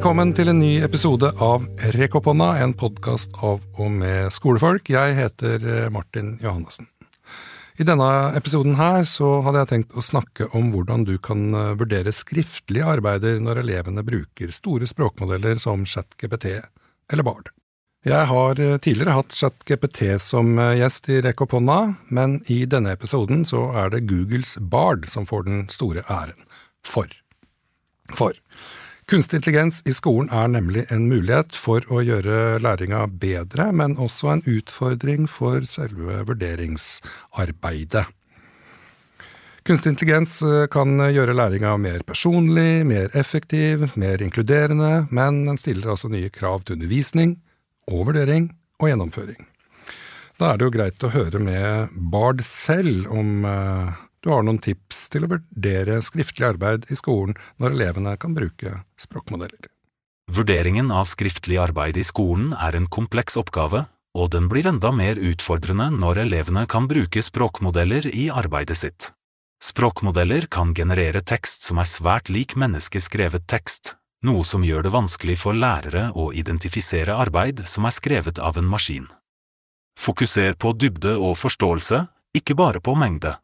[0.00, 4.88] Velkommen til en ny episode av Rekk en podkast av og med skolefolk.
[4.88, 6.88] Jeg heter eh, Martin Johannessen.
[7.76, 11.74] I denne episoden her så hadde jeg tenkt å snakke om hvordan du kan eh,
[11.76, 16.48] vurdere skriftlige arbeider når elevene bruker store språkmodeller som ChatGPT
[17.12, 17.52] eller Bard.
[18.08, 21.44] Jeg har eh, tidligere hatt ChatGPT som gjest i Rekk
[22.08, 26.40] men i denne episoden så er det Googles Bard som får den store æren.
[26.88, 27.12] For.
[28.16, 28.32] For.
[29.10, 34.28] Kunstig intelligens i skolen er nemlig en mulighet for å gjøre læringa bedre, men også
[34.30, 38.04] en utfordring for selve vurderingsarbeidet.
[39.66, 45.90] Kunstig intelligens eh, kan gjøre læringa mer personlig, mer effektiv, mer inkluderende, men den stiller
[45.90, 47.34] altså nye krav til undervisning,
[47.90, 49.42] og vurdering og gjennomføring.
[50.38, 53.90] Da er det jo greit å høre med Bard selv om eh,
[54.20, 58.82] du har noen tips til å vurdere skriftlig arbeid i skolen når elevene kan bruke
[59.00, 59.70] språkmodeller.
[60.30, 65.18] Vurderingen av skriftlig arbeid i skolen er en kompleks oppgave, og den blir enda mer
[65.18, 69.10] utfordrende når elevene kan bruke språkmodeller i arbeidet sitt.
[69.62, 75.36] Språkmodeller kan generere tekst som er svært lik menneskeskrevet tekst, noe som gjør det vanskelig
[75.40, 79.08] for lærere å identifisere arbeid som er skrevet av en maskin.
[80.00, 82.04] Fokuser på dybde og forståelse,
[82.36, 83.34] ikke bare på mengde.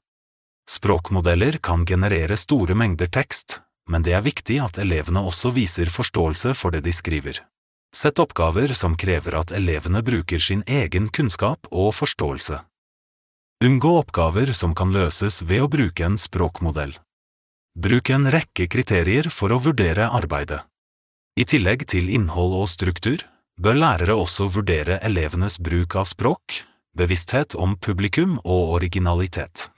[0.71, 6.55] Språkmodeller kan generere store mengder tekst, men det er viktig at elevene også viser forståelse
[6.59, 7.39] for det de skriver.
[7.95, 12.59] Sett oppgaver som krever at elevene bruker sin egen kunnskap og forståelse.
[13.65, 16.93] Unngå oppgaver som kan løses ved å bruke en språkmodell.
[17.79, 20.61] Bruk en rekke kriterier for å vurdere arbeidet.
[21.41, 23.23] I tillegg til innhold og struktur,
[23.61, 26.61] bør lærere også vurdere elevenes bruk av språk,
[26.97, 29.71] bevissthet om publikum og originalitet.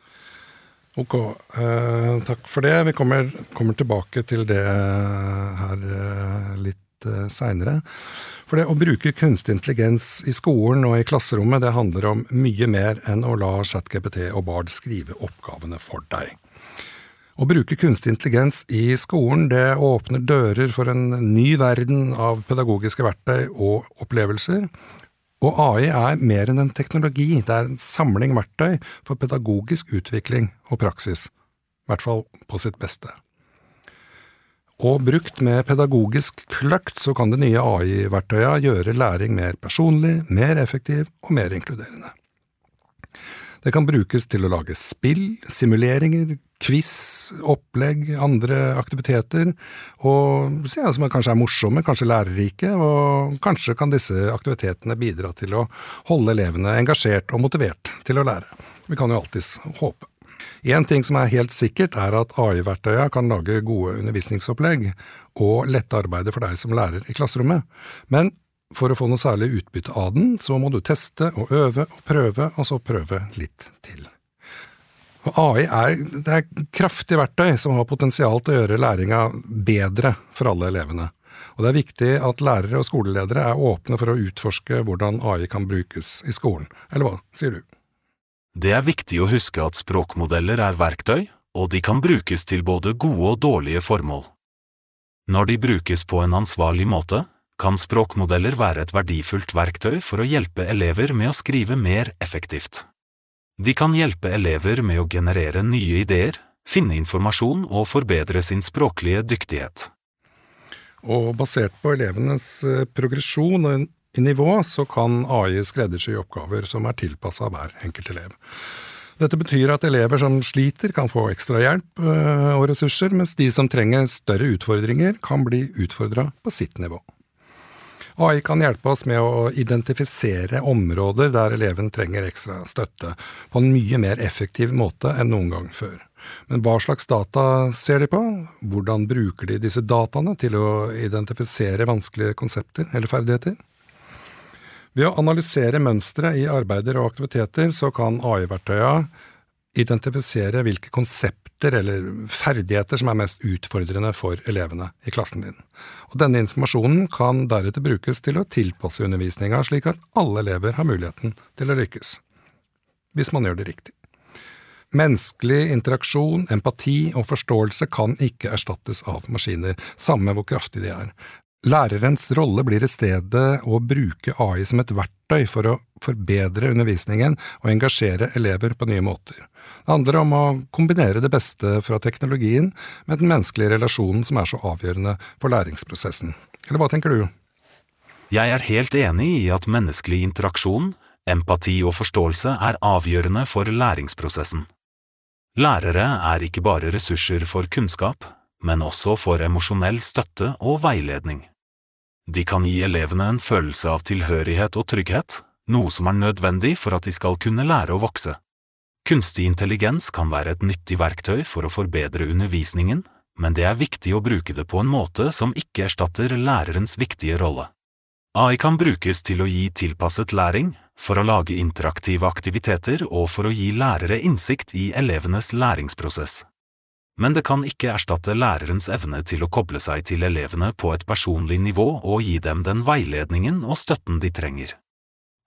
[0.99, 2.75] Ok, eh, takk for det.
[2.89, 7.77] Vi kommer, kommer tilbake til det her eh, litt eh, seinere.
[8.49, 12.67] For det å bruke kunstig intelligens i skolen og i klasserommet, det handler om mye
[12.73, 16.35] mer enn å la ChatGPT og Bard skrive oppgavene for deg.
[17.39, 23.07] Å bruke kunstig intelligens i skolen det åpner dører for en ny verden av pedagogiske
[23.07, 24.67] verktøy og opplevelser.
[25.45, 30.51] Og AI er mer enn en teknologi, det er en samling verktøy for pedagogisk utvikling
[30.73, 33.13] og praksis, i hvert fall på sitt beste.
[34.79, 40.59] Og brukt med pedagogisk kløkt så kan det nye AI-verktøya gjøre læring mer personlig, mer
[40.63, 42.13] effektiv og mer inkluderende.
[43.65, 46.93] Det kan brukes til å lage spill, simuleringer, quiz,
[47.43, 49.53] opplegg, andre aktiviteter,
[50.07, 55.55] og, ja, som kanskje er morsomme, kanskje lærerike, og kanskje kan disse aktivitetene bidra til
[55.59, 55.67] å
[56.11, 58.47] holde elevene engasjert og motivert til å lære.
[58.89, 60.11] Vi kan jo alltids håpe.
[60.67, 64.91] Én ting som er helt sikkert, er at AI-verktøya kan lage gode undervisningsopplegg
[65.39, 67.67] og lette arbeidet for deg som lærer i klasserommet,
[68.11, 68.33] men
[68.75, 72.01] for å få noe særlig utbytte av den, så må du teste og øve og
[72.09, 74.07] prøve, og så prøve litt til.
[75.29, 80.15] AI er, det er et kraftig verktøy som har potensial til å gjøre læringa bedre
[80.33, 81.09] for alle elevene.
[81.57, 85.49] Og det er viktig at lærere og skoleledere er åpne for å utforske hvordan AI
[85.51, 86.69] kan brukes i skolen.
[86.93, 87.61] Eller hva sier du?
[88.59, 91.29] Det er viktig å huske at språkmodeller er verktøy,
[91.59, 94.25] og de kan brukes til både gode og dårlige formål.
[95.29, 97.27] Når de brukes på en ansvarlig måte,
[97.59, 102.85] kan språkmodeller være et verdifullt verktøy for å hjelpe elever med å skrive mer effektivt.
[103.59, 106.39] De kan hjelpe elever med å generere nye ideer,
[106.69, 109.89] finne informasjon og forbedre sin språklige dyktighet.
[111.03, 113.87] Og basert på elevenes eh, progresjon og
[114.19, 118.35] nivå, så kan AI skreddersy oppgaver som er tilpassa hver enkelt elev.
[119.19, 123.51] Dette betyr at elever som sliter kan få ekstra hjelp eh, og ressurser, mens de
[123.55, 127.01] som trenger større utfordringer kan bli utfordra på sitt nivå.
[128.19, 133.13] AI kan hjelpe oss med å identifisere områder der eleven trenger ekstra støtte,
[133.53, 136.01] på en mye mer effektiv måte enn noen gang før.
[136.51, 138.21] Men hva slags data ser de på?
[138.67, 143.55] Hvordan bruker de disse dataene til å identifisere vanskelige konsepter eller ferdigheter?
[144.99, 149.05] Ved å analysere mønstre i arbeider og aktiviteter, så kan AI-verktøya
[149.79, 155.59] identifisere hvilke konsepter eller ferdigheter som er mest utfordrende for elevene i klassen din.
[156.13, 160.89] Og Denne informasjonen kan deretter brukes til å tilpasse undervisninga slik at alle elever har
[160.89, 162.19] muligheten til å lykkes,
[163.19, 163.95] hvis man gjør det riktig.
[164.97, 171.11] Menneskelig interaksjon, empati og forståelse kan ikke erstattes av maskiner, samme hvor kraftig de er.
[171.69, 175.73] Lærerens rolle blir i stedet å bruke AI som et verktøy for å
[176.05, 179.43] forbedre undervisningen og engasjere elever på nye måter.
[179.83, 182.71] Det handler om å kombinere det beste fra teknologien
[183.11, 186.33] med den menneskelige relasjonen som er så avgjørende for læringsprosessen
[186.69, 187.27] Eller hva tenker du?
[188.33, 190.95] Jeg er helt enig i at menneskelig interaksjon,
[191.29, 194.65] empati og forståelse er avgjørende for læringsprosessen.
[195.59, 198.25] Lærere er ikke bare ressurser for kunnskap,
[198.65, 201.45] men også for emosjonell støtte og veiledning.
[202.29, 205.39] De kan gi elevene en følelse av tilhørighet og trygghet,
[205.73, 208.35] noe som er nødvendig for at de skal kunne lære å vokse.
[209.09, 213.01] Kunstig intelligens kan være et nyttig verktøy for å forbedre undervisningen,
[213.41, 217.39] men det er viktig å bruke det på en måte som ikke erstatter lærerens viktige
[217.41, 217.71] rolle.
[218.37, 223.49] AI kan brukes til å gi tilpasset læring, for å lage interaktive aktiviteter og for
[223.49, 226.43] å gi lærere innsikt i elevenes læringsprosess.
[227.19, 231.07] Men det kan ikke erstatte lærerens evne til å koble seg til elevene på et
[231.07, 234.77] personlig nivå og gi dem den veiledningen og støtten de trenger.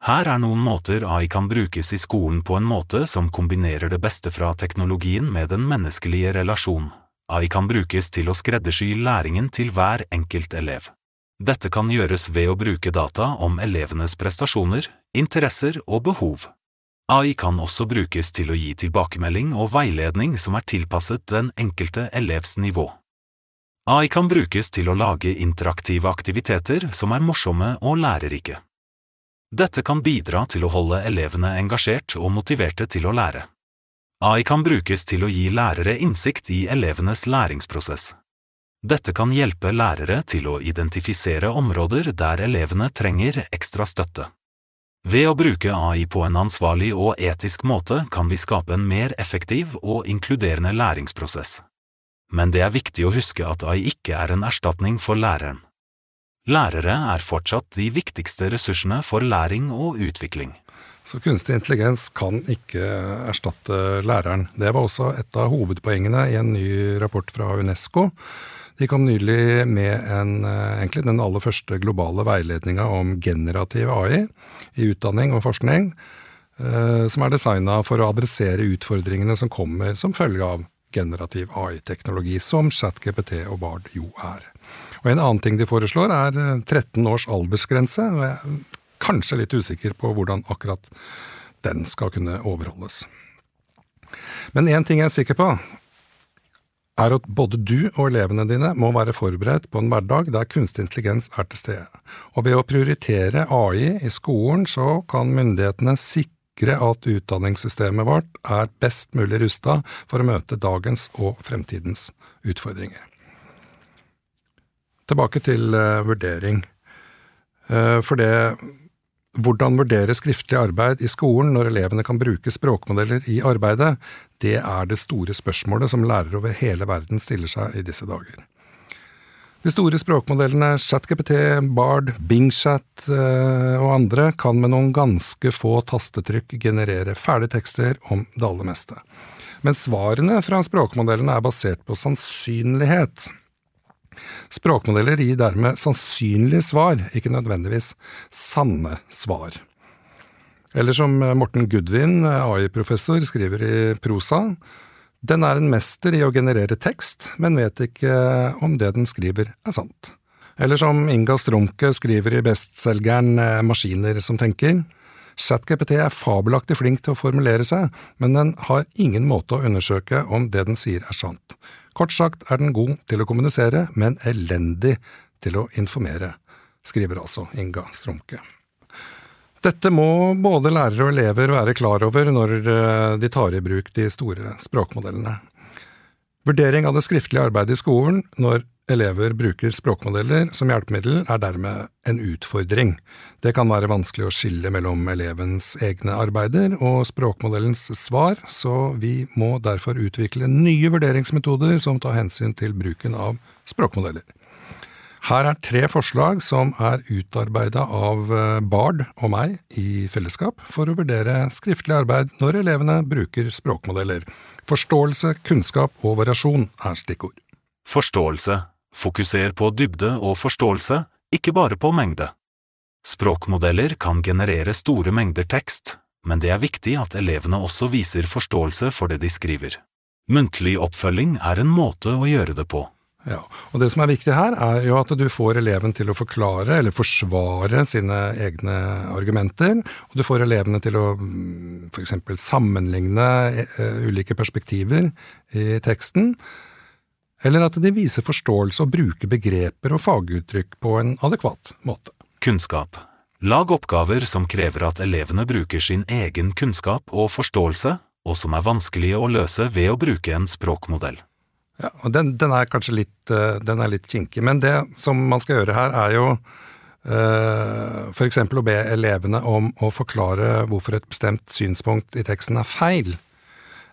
[0.04, 4.02] Her er noen måter AI kan brukes i skolen på en måte som kombinerer det
[4.02, 6.90] beste fra teknologien med den menneskelige relasjon.
[7.32, 10.90] AI kan brukes til å skreddersy læringen til hver enkelt elev.
[11.40, 16.50] Dette kan gjøres ved å bruke data om elevenes prestasjoner, interesser og behov.
[17.12, 22.06] AI kan også brukes til å gi tilbakemelding og veiledning som er tilpasset den enkelte
[22.16, 22.86] elevs nivå.
[23.92, 28.62] AI kan brukes til å lage interaktive aktiviteter som er morsomme og lærerike.
[29.52, 33.44] Dette kan bidra til å holde elevene engasjert og motiverte til å lære.
[34.24, 38.14] AI kan brukes til å gi lærere innsikt i elevenes læringsprosess.
[38.88, 44.32] Dette kan hjelpe lærere til å identifisere områder der elevene trenger ekstra støtte.
[45.02, 49.16] Ved å bruke AI på en ansvarlig og etisk måte kan vi skape en mer
[49.18, 51.64] effektiv og inkluderende læringsprosess.
[52.32, 55.64] Men det er viktig å huske at AI ikke er en erstatning for læreren.
[56.46, 60.54] Lærere er fortsatt de viktigste ressursene for læring og utvikling.
[61.04, 62.86] Så kunstig intelligens kan ikke
[63.30, 64.48] erstatte læreren.
[64.54, 66.68] Det var også et av hovedpoengene i en ny
[67.02, 68.12] rapport fra UNESCO
[68.82, 74.28] de kom nylig med en, eh, egentlig den aller første globale veiledninga om generativ AI
[74.76, 75.92] i utdanning og forskning,
[76.60, 82.40] eh, som er designa for å adressere utfordringene som kommer som følge av generativ AI-teknologi,
[82.40, 84.42] som ChatGPT og Bard jo er.
[85.04, 86.32] Og En annen ting de foreslår, er
[86.66, 88.02] 13 eh, års aldersgrense.
[88.02, 88.60] og Jeg er
[89.00, 90.90] kanskje litt usikker på hvordan akkurat
[91.62, 93.06] den skal kunne overholdes.
[94.54, 95.60] Men én ting jeg er sikker på,
[97.00, 100.86] er at både du og elevene dine må være forberedt på en hverdag der kunstig
[100.86, 102.02] intelligens er til stede.
[102.36, 108.70] Og ved å prioritere AI i skolen, så kan myndighetene sikre at utdanningssystemet vårt er
[108.84, 109.80] best mulig rusta
[110.10, 112.10] for å møte dagens og fremtidens
[112.44, 113.02] utfordringer.
[115.10, 116.62] Tilbake til uh, vurdering.
[117.72, 118.32] Uh, for det
[119.46, 123.96] hvordan vurdere skriftlig arbeid i skolen når elevene kan bruke språkmodeller i arbeidet,
[124.42, 128.40] det er det store spørsmålet som lærere over hele verden stiller seg i disse dager.
[129.62, 131.36] De store språkmodellene ChatGPT,
[131.78, 138.26] Bard, BingChat eh, og andre kan med noen ganske få tastetrykk generere ferdige tekster om
[138.34, 138.98] det aller meste.
[139.62, 143.28] Men svarene fra språkmodellene er basert på sannsynlighet,
[144.52, 147.94] Språkmodeller gir dermed sannsynlige svar, ikke nødvendigvis
[148.30, 149.56] sanne svar.
[150.72, 154.46] Eller som Morten Gudvin, AI-professor, skriver i prosa,
[155.22, 158.16] den er en mester i å generere tekst, men vet ikke
[158.64, 160.14] om det den skriver er sant.
[160.62, 163.36] Eller som Inga Strumke skriver i bestselgeren
[163.68, 164.82] Maskiner som tenker,
[165.40, 167.90] ChatGPT er fabelaktig flink til å formulere seg,
[168.22, 171.56] men den har ingen måte å undersøke om det den sier er sant.
[171.98, 174.96] Kort sagt er den god til å kommunisere, men elendig
[175.44, 176.36] til å informere,
[176.88, 178.40] skriver altså Inga Strumke.
[179.62, 183.92] Dette må både lærere og elever være klar over når eh, de tar i bruk
[183.94, 185.36] de store språkmodellene.
[186.50, 191.90] Vurdering av det skriftlige arbeidet i skolen når elever bruker språkmodeller som hjelpemiddel, er dermed
[192.08, 192.96] en utfordring.
[193.44, 199.26] Det kan være vanskelig å skille mellom elevens egne arbeider og språkmodellens svar, så vi
[199.40, 204.26] må derfor utvikle nye vurderingsmetoder som tar hensyn til bruken av språkmodeller.
[205.30, 210.90] Her er tre forslag som er utarbeida av eh, Bard og meg i fellesskap for
[210.90, 214.26] å vurdere skriftlig arbeid når elevene bruker språkmodeller.
[214.70, 217.38] Forståelse, kunnskap og variasjon er stikkord.
[217.86, 218.58] Forståelse
[218.96, 222.30] Fokuser på dybde og forståelse, ikke bare på mengde.
[223.08, 225.96] Språkmodeller kan generere store mengder tekst,
[226.28, 229.80] men det er viktig at elevene også viser forståelse for det de skriver.
[230.32, 232.86] Muntlig oppfølging er en måte å gjøre det på.
[233.30, 236.18] Ja, og Det som er viktig her, er jo at du får eleven til å
[236.18, 238.78] forklare eller forsvare sine egne
[239.14, 239.78] argumenter.
[240.10, 242.16] Og du får elevene til å mm, f.eks.
[242.42, 243.28] sammenligne
[243.62, 245.12] eh, ulike perspektiver
[245.54, 246.34] i teksten.
[247.42, 252.14] Eller at de viser forståelse og bruker begreper og faguttrykk på en adekvat måte.
[252.42, 252.98] Kunnskap.
[253.42, 258.66] Lag oppgaver som krever at elevene bruker sin egen kunnskap og forståelse, og som er
[258.66, 261.18] vanskelige å løse ved å bruke en språkmodell.
[261.82, 265.18] Ja, og den, den er kanskje litt, eh, den er litt kinkig, men det som
[265.32, 266.28] man skal gjøre her, er jo
[267.10, 268.38] uh, f.eks.
[268.38, 273.16] å be elevene om å forklare hvorfor et bestemt synspunkt i teksten er feil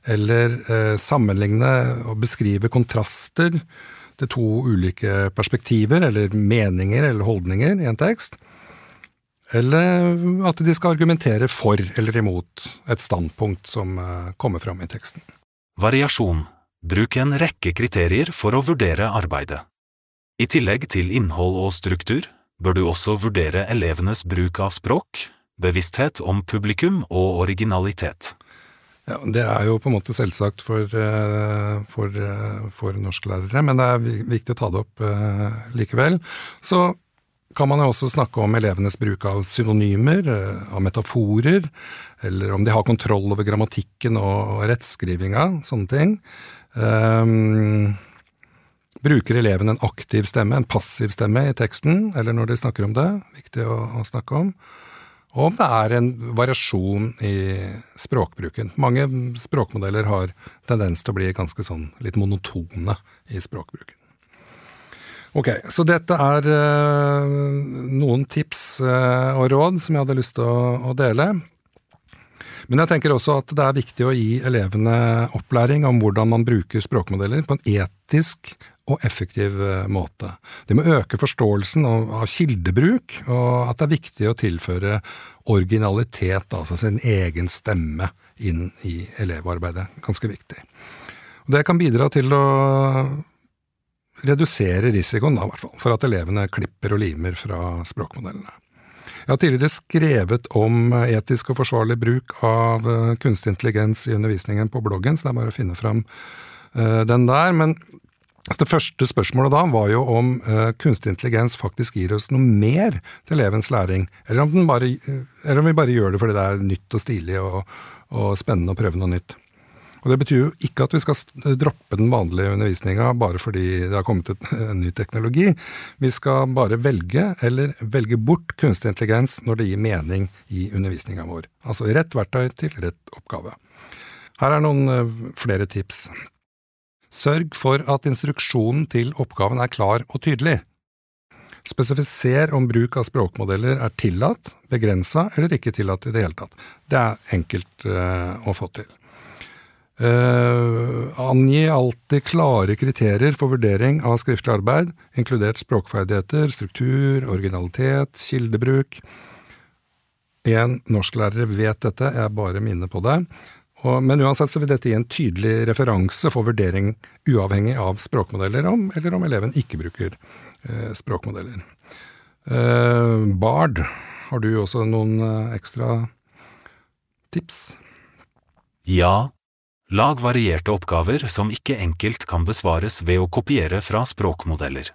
[0.05, 1.73] eller eh, sammenligne
[2.09, 3.57] og beskrive kontraster
[4.19, 8.38] til to ulike perspektiver, eller meninger eller holdninger i en tekst.
[9.55, 10.12] Eller
[10.49, 15.25] at de skal argumentere for eller imot et standpunkt som eh, kommer fram i teksten.
[15.81, 16.47] Variasjon.
[16.78, 19.64] Bruk en rekke kriterier for å vurdere arbeidet.
[20.38, 22.28] I tillegg til innhold og struktur
[22.62, 25.25] bør du også vurdere elevenes bruk av språk,
[25.59, 28.35] bevissthet om publikum og originalitet.
[29.09, 33.77] Ja, Det er jo på en måte selvsagt for, eh, for, eh, for norsklærere, men
[33.81, 33.99] det er
[34.29, 36.19] viktig å ta det opp uh, likevel.
[36.61, 36.95] Så
[37.57, 40.29] kan man jo også snakke om elevenes bruk av synonymer,
[40.71, 41.71] av metaforer,
[42.23, 46.12] eller om de har kontroll over grammatikken og rettskrivinga, sånne ting.
[46.77, 47.97] Um,
[49.03, 52.93] bruker eleven en aktiv stemme, en passiv stemme i teksten, eller når de snakker om
[52.93, 53.09] det?
[53.41, 54.53] Viktig å, å snakke om
[55.37, 56.08] og om det er en
[56.38, 57.35] variasjon i
[58.00, 58.73] språkbruken.
[58.80, 59.04] Mange
[59.38, 60.32] språkmodeller har
[60.68, 62.97] tendens til å bli ganske sånn litt monotone
[63.28, 63.99] i språkbruken.
[65.37, 70.49] Ok, så dette er uh, noen tips uh, og råd som jeg hadde lyst til
[70.49, 71.28] å, å, dele.
[72.68, 76.49] Men jeg tenker også at det er viktig å gi elevene opplæring om hvordan man
[76.49, 78.56] bruker språkmodeller på en etisk
[78.88, 80.33] og effektiv eh, måte.
[80.68, 85.00] De må øke forståelsen av kildebruk, og at det er viktig å tilføre
[85.49, 89.88] originalitet, altså sin egen stemme, inn i elevarbeidet.
[90.04, 90.62] Ganske viktig.
[91.49, 92.45] Og det kan bidra til å
[94.26, 98.57] redusere risikoen, da, hvert fall, for at elevene klipper og limer fra språkmodellene.
[99.28, 104.71] Jeg har tidligere skrevet om etisk og forsvarlig bruk av eh, kunstig intelligens i undervisningen
[104.73, 106.00] på bloggen, så det er bare å finne fram
[106.73, 107.52] eh, den der.
[107.52, 107.75] Men
[108.49, 112.40] så det første spørsmålet da var jo om uh, kunstig intelligens faktisk gir oss noe
[112.40, 114.95] mer til elevens læring, eller om, bare,
[115.45, 117.59] eller om, vi bare gjør det fordi det er nytt og stilig og,
[118.14, 119.37] og, spennende å prøve noe nytt.
[119.99, 123.97] Og Det betyr jo ikke at vi skal droppe den vanlige undervisninga bare fordi det
[123.97, 125.50] har kommet et, en ny teknologi.
[125.99, 131.26] Vi skal bare velge, eller velge bort kunstig intelligens når det gir mening i undervisninga
[131.28, 131.50] vår.
[131.67, 133.59] Altså rett verktøy til rett oppgave.
[134.38, 136.07] Her er noen uh, flere tips.
[137.09, 140.59] Sørg for at instruksjonen til oppgaven er klar og tydelig.
[141.69, 146.55] Spesifiser om bruk av språkmodeller er tillatt, begrensa eller ikke tillatt i det hele tatt.
[146.88, 148.88] Det er enkelt uh, å få til.
[149.99, 159.00] Uh, angi alltid klare kriterier for vurdering av skriftlig arbeid, inkludert språkferdigheter, struktur, originalitet, kildebruk.
[160.49, 163.19] «Én norsklærer vet dette, jeg bare minner på det.
[163.87, 166.97] Og, men uansett så vil dette gi en tydelig referanse for vurdering
[167.30, 170.16] uavhengig av språkmodeller, om, eller om eleven ikke bruker
[170.66, 171.62] eh, språkmodeller.
[172.50, 173.85] Eh, Bard,
[174.28, 176.08] har du også noen eh, ekstra
[177.35, 177.76] tips?
[178.88, 179.30] Ja,
[179.94, 184.90] lag varierte oppgaver som ikke enkelt kan besvares ved å kopiere fra språkmodeller.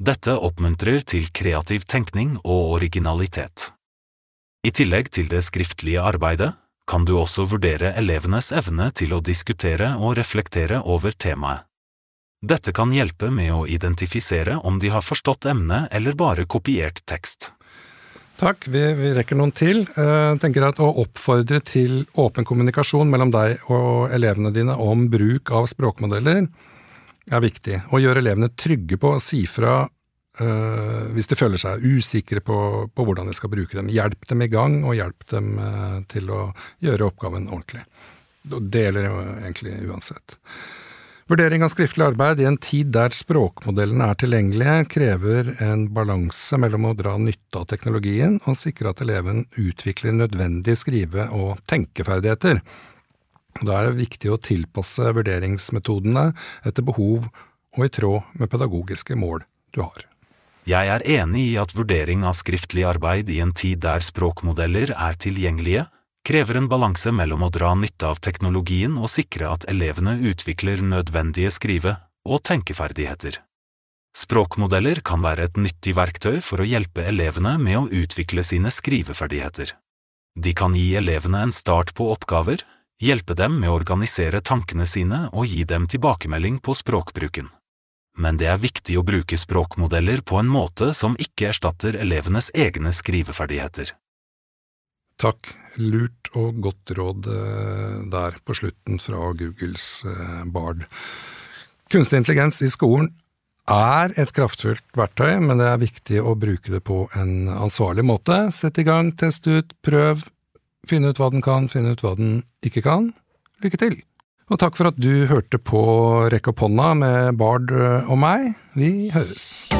[0.00, 3.70] Dette oppmuntrer til kreativ tenkning og originalitet.
[4.64, 6.52] I tillegg til det skriftlige arbeidet
[6.90, 11.62] kan du også vurdere elevenes evne til å diskutere og reflektere over temaet.
[12.40, 17.50] Dette kan hjelpe med å identifisere om de har forstått emnet eller bare kopiert tekst.
[18.40, 19.82] Takk, vi, vi rekker noen til.
[19.84, 25.04] Jeg uh, tenker at Å oppfordre til åpen kommunikasjon mellom deg og elevene dine om
[25.12, 26.46] bruk av språkmodeller
[27.30, 27.82] er viktig.
[27.92, 29.82] Å gjøre elevene trygge på å si fra
[30.38, 32.56] Uh, hvis de føler seg usikre på,
[32.94, 33.90] på, hvordan de skal bruke dem.
[33.90, 36.44] Hjelp dem i gang, og hjelp dem uh, til å
[36.84, 37.82] gjøre oppgaven ordentlig.
[38.46, 40.38] Det gjelder egentlig uansett.
[41.30, 46.88] Vurdering av skriftlig arbeid i en tid der språkmodellene er tilgjengelige, krever en balanse mellom
[46.88, 52.58] å dra nytte av teknologien og sikre at eleven utvikler nødvendige skrive- og tenkeferdigheter.
[53.62, 56.32] Da er det viktig å tilpasse vurderingsmetodene
[56.66, 57.30] etter behov
[57.78, 60.09] og i tråd med pedagogiske mål du har.
[60.70, 65.16] Jeg er enig i at vurdering av skriftlig arbeid i en tid der språkmodeller er
[65.18, 65.88] tilgjengelige,
[66.26, 71.50] krever en balanse mellom å dra nytte av teknologien og sikre at elevene utvikler nødvendige
[71.56, 71.96] skrive-
[72.28, 73.40] og tenkeferdigheter.
[74.14, 79.72] Språkmodeller kan være et nyttig verktøy for å hjelpe elevene med å utvikle sine skriveferdigheter.
[80.38, 82.62] De kan gi elevene en start på oppgaver,
[83.02, 87.48] hjelpe dem med å organisere tankene sine og gi dem tilbakemelding på språkbruken.
[88.18, 92.92] Men det er viktig å bruke språkmodeller på en måte som ikke erstatter elevenes egne
[92.94, 93.94] skriveferdigheter.
[95.20, 100.86] Takk, lurt og godt råd eh, der på slutten fra Googles eh, Bard.
[101.92, 103.10] Kunstig intelligens i skolen
[103.70, 108.46] er et kraftfullt verktøy, men det er viktig å bruke det på en ansvarlig måte.
[108.56, 110.24] Sett i gang, test ut, prøv,
[110.88, 113.12] finne ut hva den kan, finne ut hva den ikke kan.
[113.60, 114.00] Lykke til!
[114.50, 115.82] Og takk for at du hørte på
[116.32, 118.50] Rekk opp hånda med Bard og meg.
[118.74, 119.70] Vi høres.